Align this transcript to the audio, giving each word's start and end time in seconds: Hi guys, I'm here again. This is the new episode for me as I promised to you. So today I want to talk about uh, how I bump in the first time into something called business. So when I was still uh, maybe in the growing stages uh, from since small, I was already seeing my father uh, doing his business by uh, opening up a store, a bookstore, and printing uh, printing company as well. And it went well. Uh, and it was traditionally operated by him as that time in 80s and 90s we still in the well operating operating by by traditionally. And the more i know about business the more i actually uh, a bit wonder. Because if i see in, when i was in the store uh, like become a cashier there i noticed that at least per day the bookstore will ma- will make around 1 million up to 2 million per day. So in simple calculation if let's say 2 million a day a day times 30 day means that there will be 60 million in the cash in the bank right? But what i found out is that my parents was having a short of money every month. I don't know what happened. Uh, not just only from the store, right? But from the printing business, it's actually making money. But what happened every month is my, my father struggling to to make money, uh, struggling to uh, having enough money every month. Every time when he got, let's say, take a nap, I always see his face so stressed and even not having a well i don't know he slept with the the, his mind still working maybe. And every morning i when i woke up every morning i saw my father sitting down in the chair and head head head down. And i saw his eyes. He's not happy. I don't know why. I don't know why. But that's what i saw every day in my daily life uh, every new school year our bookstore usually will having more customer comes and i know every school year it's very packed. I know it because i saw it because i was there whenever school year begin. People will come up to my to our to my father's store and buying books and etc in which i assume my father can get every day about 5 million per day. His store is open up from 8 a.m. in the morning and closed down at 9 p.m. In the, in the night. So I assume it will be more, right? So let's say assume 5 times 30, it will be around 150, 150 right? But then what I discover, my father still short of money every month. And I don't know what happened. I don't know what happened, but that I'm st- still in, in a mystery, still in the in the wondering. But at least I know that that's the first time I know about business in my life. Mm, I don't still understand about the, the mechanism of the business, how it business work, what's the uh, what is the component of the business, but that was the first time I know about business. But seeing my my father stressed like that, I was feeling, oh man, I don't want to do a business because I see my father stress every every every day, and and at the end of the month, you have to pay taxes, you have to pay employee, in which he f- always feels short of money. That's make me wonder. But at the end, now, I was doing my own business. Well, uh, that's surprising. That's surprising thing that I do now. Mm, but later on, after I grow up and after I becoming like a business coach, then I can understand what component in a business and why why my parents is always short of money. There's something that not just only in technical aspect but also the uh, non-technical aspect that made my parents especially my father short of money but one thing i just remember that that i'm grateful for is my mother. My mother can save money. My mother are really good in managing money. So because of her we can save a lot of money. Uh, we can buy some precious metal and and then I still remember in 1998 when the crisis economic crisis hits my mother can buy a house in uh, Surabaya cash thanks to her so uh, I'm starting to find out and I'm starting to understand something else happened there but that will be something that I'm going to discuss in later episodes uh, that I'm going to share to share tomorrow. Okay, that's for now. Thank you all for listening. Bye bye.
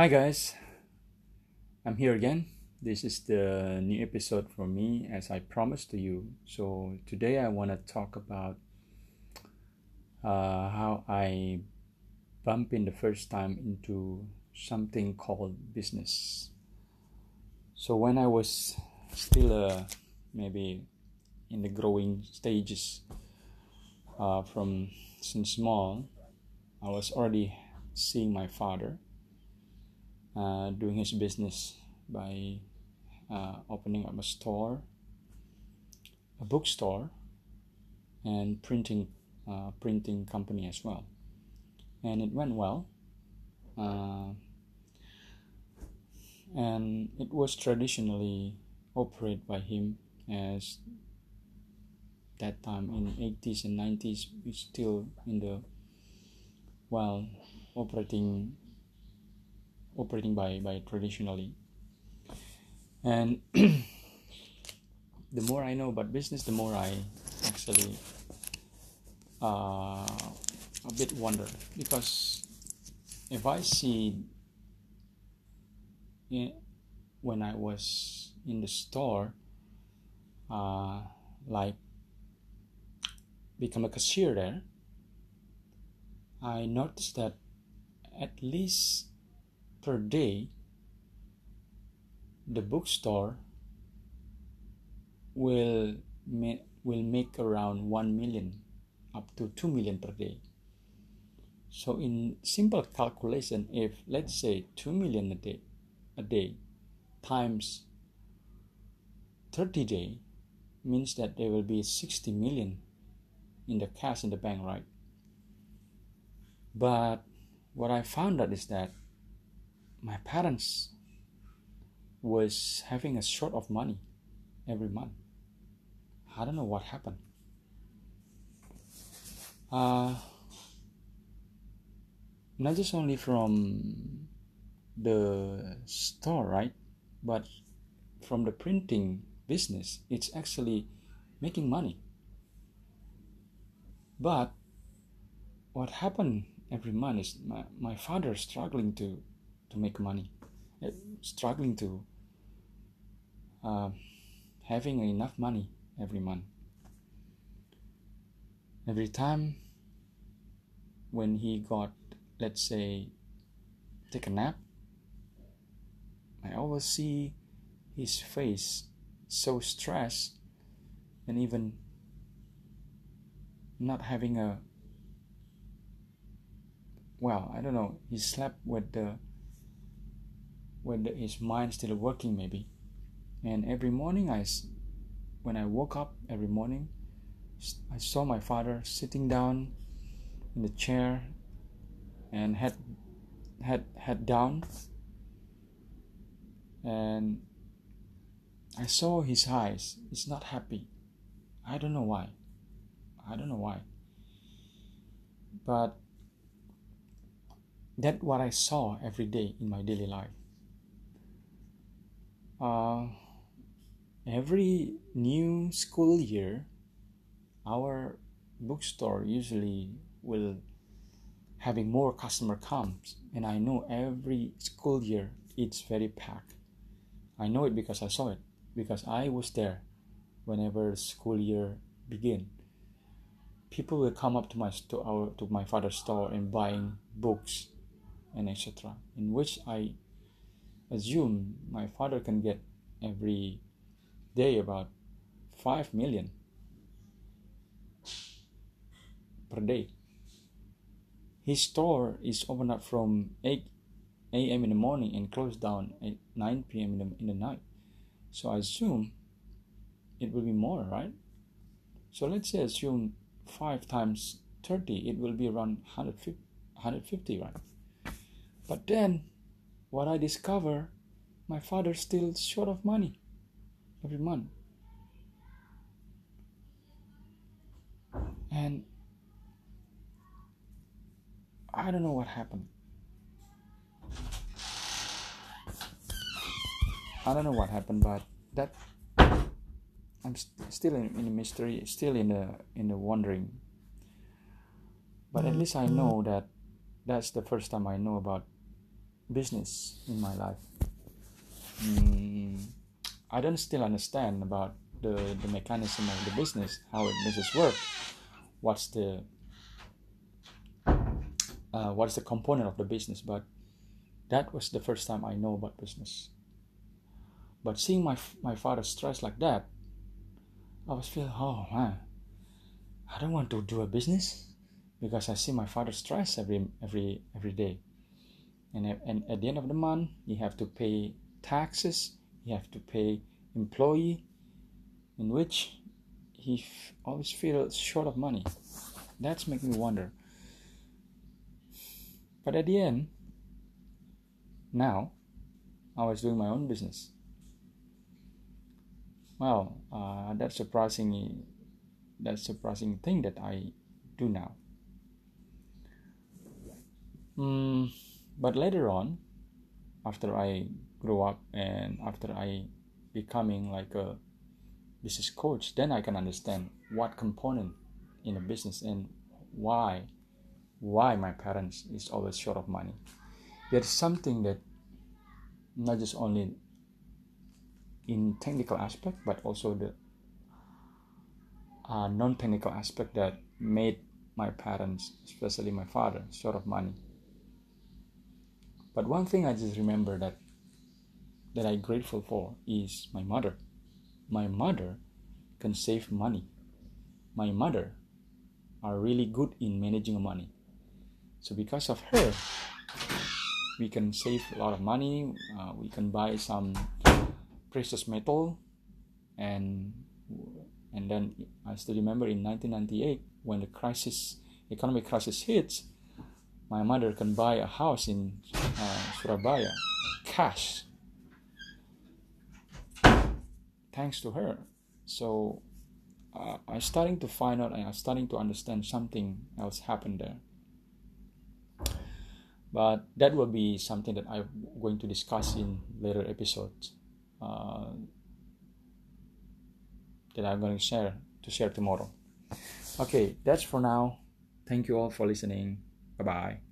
Hi 0.00 0.08
guys, 0.08 0.54
I'm 1.84 1.96
here 1.96 2.14
again. 2.14 2.46
This 2.80 3.04
is 3.04 3.20
the 3.20 3.80
new 3.82 4.00
episode 4.00 4.48
for 4.48 4.66
me 4.66 5.06
as 5.12 5.30
I 5.30 5.40
promised 5.40 5.90
to 5.90 5.98
you. 5.98 6.32
So 6.46 6.96
today 7.06 7.36
I 7.36 7.48
want 7.48 7.70
to 7.70 7.76
talk 7.92 8.16
about 8.16 8.56
uh, 10.24 10.72
how 10.72 11.04
I 11.06 11.60
bump 12.46 12.72
in 12.72 12.86
the 12.86 12.96
first 12.96 13.30
time 13.30 13.58
into 13.60 14.24
something 14.54 15.16
called 15.16 15.74
business. 15.74 16.48
So 17.74 17.94
when 17.94 18.16
I 18.16 18.26
was 18.26 18.80
still 19.12 19.52
uh, 19.52 19.84
maybe 20.32 20.80
in 21.50 21.60
the 21.60 21.68
growing 21.68 22.24
stages 22.32 23.02
uh, 24.18 24.40
from 24.44 24.88
since 25.20 25.50
small, 25.50 26.08
I 26.82 26.88
was 26.88 27.12
already 27.12 27.52
seeing 27.92 28.32
my 28.32 28.46
father 28.46 28.96
uh, 30.40 30.70
doing 30.70 30.94
his 30.94 31.12
business 31.12 31.74
by 32.08 32.56
uh, 33.30 33.56
opening 33.68 34.06
up 34.06 34.18
a 34.18 34.22
store, 34.22 34.80
a 36.40 36.44
bookstore, 36.44 37.10
and 38.24 38.62
printing 38.62 39.08
uh, 39.50 39.70
printing 39.80 40.24
company 40.24 40.66
as 40.66 40.82
well. 40.84 41.04
And 42.02 42.22
it 42.22 42.32
went 42.32 42.54
well. 42.54 42.86
Uh, 43.76 44.32
and 46.56 47.08
it 47.18 47.32
was 47.32 47.54
traditionally 47.54 48.54
operated 48.96 49.46
by 49.46 49.58
him 49.58 49.98
as 50.32 50.78
that 52.38 52.62
time 52.62 52.88
in 52.90 53.36
80s 53.44 53.64
and 53.64 53.78
90s 53.78 54.26
we 54.44 54.52
still 54.52 55.06
in 55.26 55.38
the 55.38 55.60
well 56.88 57.26
operating 57.74 58.56
operating 60.00 60.34
by 60.34 60.60
by 60.62 60.82
traditionally. 60.88 61.54
And 63.04 63.40
the 65.32 65.42
more 65.42 65.62
i 65.62 65.74
know 65.74 65.88
about 65.88 66.12
business 66.12 66.42
the 66.42 66.52
more 66.52 66.74
i 66.74 66.92
actually 67.46 67.96
uh, 69.40 70.06
a 70.84 70.92
bit 70.96 71.12
wonder. 71.12 71.46
Because 71.76 72.44
if 73.30 73.46
i 73.46 73.60
see 73.60 74.16
in, 76.30 76.52
when 77.20 77.42
i 77.42 77.54
was 77.54 78.32
in 78.46 78.60
the 78.60 78.68
store 78.68 79.32
uh, 80.50 81.00
like 81.46 81.76
become 83.58 83.84
a 83.84 83.88
cashier 83.88 84.34
there 84.34 84.62
i 86.42 86.66
noticed 86.66 87.16
that 87.16 87.36
at 88.20 88.32
least 88.42 89.09
per 89.82 89.98
day 89.98 90.48
the 92.46 92.60
bookstore 92.60 93.36
will 95.34 95.94
ma- 96.26 96.62
will 96.82 97.02
make 97.02 97.38
around 97.38 97.88
1 97.88 98.16
million 98.16 98.62
up 99.14 99.34
to 99.36 99.48
2 99.54 99.68
million 99.68 99.98
per 99.98 100.10
day. 100.12 100.40
So 101.68 101.98
in 101.98 102.36
simple 102.42 102.82
calculation 102.82 103.68
if 103.72 103.92
let's 104.06 104.34
say 104.34 104.66
2 104.76 104.92
million 104.92 105.30
a 105.32 105.36
day 105.36 105.60
a 106.16 106.22
day 106.22 106.56
times 107.22 107.84
30 109.52 109.84
day 109.84 110.18
means 110.84 111.14
that 111.14 111.36
there 111.36 111.48
will 111.48 111.62
be 111.62 111.82
60 111.82 112.32
million 112.32 112.78
in 113.68 113.78
the 113.78 113.86
cash 113.86 114.24
in 114.24 114.30
the 114.30 114.36
bank 114.36 114.62
right? 114.64 114.84
But 116.74 117.22
what 117.74 117.90
i 117.90 118.02
found 118.02 118.40
out 118.40 118.52
is 118.52 118.66
that 118.66 118.92
my 120.02 120.16
parents 120.24 120.90
was 122.22 122.82
having 122.86 123.16
a 123.16 123.22
short 123.22 123.54
of 123.54 123.70
money 123.70 123.98
every 124.68 124.88
month. 124.88 125.12
I 126.36 126.44
don't 126.44 126.56
know 126.56 126.64
what 126.64 126.82
happened. 126.82 127.18
Uh, 129.72 130.14
not 132.58 132.76
just 132.76 132.94
only 132.94 133.16
from 133.16 134.28
the 134.96 135.76
store, 135.86 136.46
right? 136.46 136.72
But 137.22 137.46
from 138.26 138.44
the 138.44 138.52
printing 138.52 139.22
business, 139.48 140.00
it's 140.10 140.30
actually 140.34 140.86
making 141.40 141.68
money. 141.68 141.98
But 144.18 144.52
what 145.72 145.90
happened 145.90 146.44
every 146.70 146.92
month 146.92 147.20
is 147.20 147.38
my, 147.44 147.64
my 147.78 147.94
father 147.94 148.34
struggling 148.34 148.92
to 148.94 149.22
to 149.70 149.78
make 149.78 149.98
money, 149.98 150.30
uh, 150.84 150.90
struggling 151.20 151.76
to 151.76 152.04
uh, 153.64 153.90
having 154.62 155.00
enough 155.08 155.38
money 155.38 155.70
every 156.00 156.20
month. 156.20 156.44
Every 158.88 159.08
time 159.08 159.56
when 161.10 161.38
he 161.38 161.58
got, 161.58 161.92
let's 162.38 162.62
say, 162.62 163.08
take 164.10 164.26
a 164.26 164.30
nap, 164.30 164.56
I 166.44 166.54
always 166.54 166.84
see 166.84 167.34
his 167.96 168.20
face 168.20 168.84
so 169.28 169.60
stressed 169.60 170.36
and 171.28 171.38
even 171.38 171.72
not 173.78 174.02
having 174.02 174.36
a 174.36 174.58
well 177.20 177.52
i 177.56 177.60
don't 177.60 177.74
know 177.74 177.96
he 178.10 178.18
slept 178.18 178.56
with 178.64 178.90
the 178.92 179.16
the, 180.84 181.12
his 181.14 181.40
mind 181.40 181.74
still 181.74 181.94
working 181.94 182.36
maybe. 182.36 182.66
And 183.44 183.64
every 183.70 183.90
morning 183.90 184.30
i 184.30 184.44
when 185.42 185.56
i 185.56 185.64
woke 185.64 185.96
up 185.96 186.14
every 186.28 186.46
morning 186.46 186.88
i 187.92 187.98
saw 187.98 188.24
my 188.24 188.38
father 188.38 188.80
sitting 188.84 189.28
down 189.28 189.72
in 190.54 190.62
the 190.62 190.68
chair 190.68 191.22
and 192.32 192.56
head 192.56 192.74
head 193.62 193.84
head 193.96 194.26
down. 194.26 194.64
And 196.84 197.42
i 198.78 198.86
saw 198.86 199.22
his 199.22 199.48
eyes. 199.48 199.96
He's 200.08 200.26
not 200.28 200.44
happy. 200.44 200.86
I 201.66 201.78
don't 201.78 201.92
know 201.92 202.02
why. 202.02 202.30
I 203.30 203.36
don't 203.36 203.48
know 203.48 203.56
why. 203.56 203.80
But 205.66 205.96
that's 208.00 208.22
what 208.22 208.40
i 208.40 208.48
saw 208.48 208.98
every 209.04 209.26
day 209.26 209.54
in 209.60 209.68
my 209.68 209.82
daily 209.82 210.06
life 210.06 210.30
uh, 212.60 213.06
every 214.26 214.94
new 215.14 215.70
school 215.72 216.20
year 216.20 216.64
our 217.66 218.18
bookstore 218.60 219.24
usually 219.24 219.90
will 220.22 220.56
having 221.58 221.90
more 221.90 222.12
customer 222.12 222.56
comes 222.56 223.16
and 223.34 223.46
i 223.46 223.58
know 223.58 223.84
every 223.90 224.52
school 224.58 225.02
year 225.02 225.30
it's 225.60 225.82
very 225.82 226.08
packed. 226.08 226.54
I 227.38 227.48
know 227.48 227.64
it 227.64 227.74
because 227.74 228.02
i 228.02 228.08
saw 228.08 228.30
it 228.30 228.38
because 228.74 229.04
i 229.06 229.28
was 229.28 229.50
there 229.50 229.82
whenever 230.44 230.96
school 230.96 231.38
year 231.38 231.76
begin. 232.08 232.48
People 233.70 233.98
will 233.98 234.10
come 234.10 234.36
up 234.36 234.50
to 234.50 234.58
my 234.58 234.70
to 234.88 235.00
our 235.02 235.32
to 235.38 235.46
my 235.50 235.64
father's 235.64 235.96
store 235.96 236.32
and 236.32 236.50
buying 236.50 236.98
books 237.14 237.68
and 238.34 238.48
etc 238.48 238.94
in 239.16 239.32
which 239.32 239.58
i 239.66 239.92
assume 240.90 241.56
my 241.70 241.86
father 241.86 242.20
can 242.20 242.40
get 242.40 242.60
every 243.02 243.60
day 244.34 244.58
about 244.58 244.88
5 245.62 245.94
million 245.94 246.30
per 249.50 249.60
day. 249.60 249.88
His 251.44 251.62
store 251.62 252.18
is 252.22 252.44
open 252.48 252.70
up 252.70 252.84
from 252.84 253.30
8 253.42 253.66
a.m. 254.32 254.64
in 254.64 254.70
the 254.70 254.76
morning 254.76 255.14
and 255.16 255.30
closed 255.30 255.60
down 255.60 255.94
at 256.04 256.14
9 256.36 256.64
p.m. 256.68 256.92
In 256.92 256.98
the, 256.98 257.16
in 257.18 257.26
the 257.26 257.34
night. 257.34 257.60
So 258.30 258.50
I 258.50 258.58
assume 258.58 259.12
it 260.20 260.32
will 260.32 260.42
be 260.42 260.52
more, 260.52 260.84
right? 260.84 261.12
So 262.12 262.26
let's 262.26 262.50
say 262.50 262.62
assume 262.62 263.14
5 263.46 263.86
times 263.88 264.38
30, 264.62 265.08
it 265.08 265.18
will 265.18 265.32
be 265.32 265.48
around 265.48 265.78
150, 265.94 266.38
150 266.74 267.40
right? 267.40 268.14
But 268.68 268.86
then 268.86 269.24
what 269.90 270.08
I 270.08 270.16
discover, 270.16 270.88
my 271.48 271.60
father 271.60 271.94
still 271.94 272.32
short 272.34 272.68
of 272.68 272.84
money 272.84 273.20
every 274.04 274.18
month. 274.18 274.46
And 278.52 278.84
I 281.74 281.90
don't 281.90 282.02
know 282.02 282.12
what 282.12 282.26
happened. 282.26 282.66
I 287.26 287.34
don't 287.34 287.44
know 287.44 287.52
what 287.52 287.68
happened, 287.68 288.02
but 288.02 288.22
that 288.54 288.74
I'm 290.24 290.34
st- 290.34 290.72
still 290.72 290.94
in, 290.94 291.14
in 291.18 291.26
a 291.26 291.30
mystery, 291.30 291.82
still 291.84 292.16
in 292.16 292.28
the 292.28 292.48
in 292.74 292.88
the 292.88 292.96
wondering. 292.96 293.60
But 295.32 295.44
at 295.44 295.54
least 295.54 295.76
I 295.76 295.86
know 295.86 296.22
that 296.24 296.48
that's 297.06 297.30
the 297.30 297.42
first 297.42 297.70
time 297.70 297.86
I 297.86 297.96
know 297.96 298.16
about 298.16 298.46
business 299.32 300.00
in 300.08 300.20
my 300.20 300.34
life. 300.34 300.56
Mm, 301.82 302.60
I 303.30 303.40
don't 303.40 303.56
still 303.56 303.82
understand 303.84 304.42
about 304.42 304.74
the, 305.02 305.36
the 305.40 305.48
mechanism 305.48 306.08
of 306.08 306.24
the 306.24 306.32
business, 306.32 306.80
how 306.92 307.06
it 307.06 307.14
business 307.24 307.54
work, 307.54 307.74
what's 308.60 308.88
the 308.88 309.22
uh, 311.72 311.92
what 311.92 312.08
is 312.08 312.16
the 312.16 312.20
component 312.20 312.68
of 312.68 312.76
the 312.76 312.84
business, 312.84 313.20
but 313.20 313.44
that 314.28 314.52
was 314.52 314.70
the 314.70 314.80
first 314.80 315.06
time 315.06 315.24
I 315.24 315.34
know 315.34 315.54
about 315.54 315.78
business. 315.78 316.30
But 317.64 317.78
seeing 317.78 318.02
my 318.02 318.16
my 318.42 318.56
father 318.56 318.82
stressed 318.82 319.22
like 319.22 319.38
that, 319.38 319.66
I 320.88 320.94
was 320.94 321.08
feeling, 321.08 321.32
oh 321.34 321.66
man, 321.72 321.98
I 323.14 323.20
don't 323.20 323.32
want 323.32 323.50
to 323.50 323.62
do 323.62 323.82
a 323.82 323.86
business 323.86 324.46
because 325.00 325.28
I 325.28 325.34
see 325.34 325.52
my 325.52 325.66
father 325.66 325.92
stress 325.92 326.38
every 326.38 326.66
every 326.82 327.22
every 327.36 327.52
day, 327.52 327.80
and 328.74 328.86
and 329.06 329.24
at 329.28 329.40
the 329.40 329.48
end 329.48 329.58
of 329.58 329.68
the 329.68 329.74
month, 329.74 330.10
you 330.26 330.36
have 330.36 330.56
to 330.58 330.66
pay 330.66 331.14
taxes, 331.42 332.16
you 332.44 332.54
have 332.54 332.70
to 332.70 332.78
pay 332.78 333.22
employee, 333.54 334.24
in 335.18 335.28
which 335.28 335.80
he 336.32 336.64
f- 336.64 336.94
always 337.04 337.30
feels 337.30 337.76
short 337.76 338.06
of 338.06 338.16
money. 338.16 338.44
That's 339.18 339.46
make 339.46 339.62
me 339.62 339.76
wonder. 339.76 340.12
But 342.44 342.56
at 342.56 342.66
the 342.66 342.80
end, 342.80 343.08
now, 344.72 345.12
I 345.96 346.04
was 346.04 346.22
doing 346.22 346.38
my 346.38 346.46
own 346.46 346.68
business. 346.68 347.10
Well, 349.38 349.76
uh, 349.92 350.34
that's 350.34 350.56
surprising. 350.56 351.44
That's 352.18 352.44
surprising 352.44 353.00
thing 353.02 353.22
that 353.22 353.38
I 353.38 353.72
do 354.16 354.28
now. 354.28 354.52
Mm, 357.36 357.90
but 358.40 358.56
later 358.56 358.88
on, 358.88 359.18
after 360.06 360.34
I 360.36 360.66
grow 360.98 361.22
up 361.22 361.40
and 361.52 361.98
after 362.06 362.32
I 362.32 362.64
becoming 363.12 363.70
like 363.70 363.94
a 363.94 364.16
business 365.02 365.28
coach, 365.28 365.74
then 365.74 365.92
I 365.92 366.00
can 366.00 366.16
understand 366.16 366.70
what 366.94 367.18
component 367.18 367.72
in 368.24 368.36
a 368.38 368.40
business 368.40 368.82
and 368.82 369.08
why 369.52 370.04
why 370.80 371.14
my 371.14 371.32
parents 371.32 371.84
is 371.94 372.08
always 372.08 372.38
short 372.38 372.56
of 372.56 372.66
money. 372.66 372.94
There's 373.70 373.86
something 373.86 374.42
that 374.44 374.58
not 375.76 375.98
just 375.98 376.14
only 376.14 376.54
in 378.08 378.36
technical 378.40 378.78
aspect 378.78 379.18
but 379.26 379.40
also 379.44 379.74
the 379.74 379.92
uh, 381.88 382.08
non-technical 382.08 382.72
aspect 382.72 383.14
that 383.14 383.34
made 383.58 383.98
my 384.36 384.50
parents 384.50 385.12
especially 385.24 385.70
my 385.70 385.84
father 385.84 386.22
short 386.32 386.56
of 386.56 386.66
money 386.66 386.92
but 388.94 389.06
one 389.06 389.26
thing 389.26 389.46
i 389.46 389.52
just 389.52 389.76
remember 389.76 390.18
that 390.18 390.36
that 391.54 391.66
i'm 391.66 391.80
grateful 391.80 392.22
for 392.28 392.54
is 392.66 393.08
my 393.12 393.22
mother. 393.22 393.54
My 394.28 394.46
mother 394.46 394.96
can 395.58 395.74
save 395.74 396.12
money. 396.12 396.44
My 397.34 397.50
mother 397.50 397.92
are 398.82 398.98
really 398.98 399.26
good 399.26 399.54
in 399.60 399.80
managing 399.80 400.22
money. 400.22 400.50
So 401.40 401.54
because 401.54 401.90
of 401.90 402.00
her 402.12 402.32
we 403.78 403.88
can 403.88 404.12
save 404.12 404.42
a 404.54 404.58
lot 404.58 404.72
of 404.74 404.80
money. 404.80 405.34
Uh, 405.58 405.72
we 405.74 405.88
can 405.88 406.10
buy 406.10 406.36
some 406.36 406.74
precious 407.72 408.06
metal 408.06 408.58
and 409.38 409.92
and 410.92 411.10
then 411.10 411.34
I 411.66 411.74
still 411.76 411.96
remember 411.96 412.26
in 412.26 412.42
1998 412.42 413.22
when 413.42 413.60
the 413.60 413.66
crisis 413.66 414.36
economic 414.70 415.06
crisis 415.06 415.42
hits 415.42 415.84
my 416.70 416.82
mother 416.82 417.12
can 417.12 417.34
buy 417.34 417.56
a 417.56 417.66
house 417.66 418.08
in 418.08 418.32
uh, 418.54 418.98
Surabaya 419.20 419.70
cash 420.24 420.84
thanks 423.92 424.20
to 424.20 424.30
her 424.30 424.58
so 425.06 425.62
uh, 426.38 426.58
I'm 426.68 426.80
starting 426.80 427.18
to 427.20 427.28
find 427.28 427.60
out 427.60 427.72
and 427.72 427.84
I'm 427.86 427.92
starting 427.92 428.28
to 428.28 428.36
understand 428.36 428.86
something 428.86 429.38
else 429.58 429.80
happened 429.80 430.20
there 430.20 430.36
but 432.72 433.04
that 433.16 433.34
will 433.34 433.46
be 433.46 433.78
something 433.78 434.14
that 434.14 434.24
I'm 434.30 434.48
going 434.80 434.98
to 435.00 435.06
discuss 435.06 435.56
in 435.56 435.80
later 436.00 436.24
episodes 436.28 436.92
uh, 437.42 437.86
that 440.36 440.44
I'm 440.44 440.60
going 440.60 440.76
to 440.78 440.82
share 440.82 441.14
to 441.42 441.50
share 441.50 441.70
tomorrow. 441.70 442.10
Okay, 443.00 443.36
that's 443.44 443.62
for 443.62 443.80
now. 443.80 444.18
Thank 444.68 444.88
you 444.88 444.96
all 444.98 445.10
for 445.10 445.26
listening. 445.26 445.78
Bye 446.20 446.24
bye. 446.24 446.69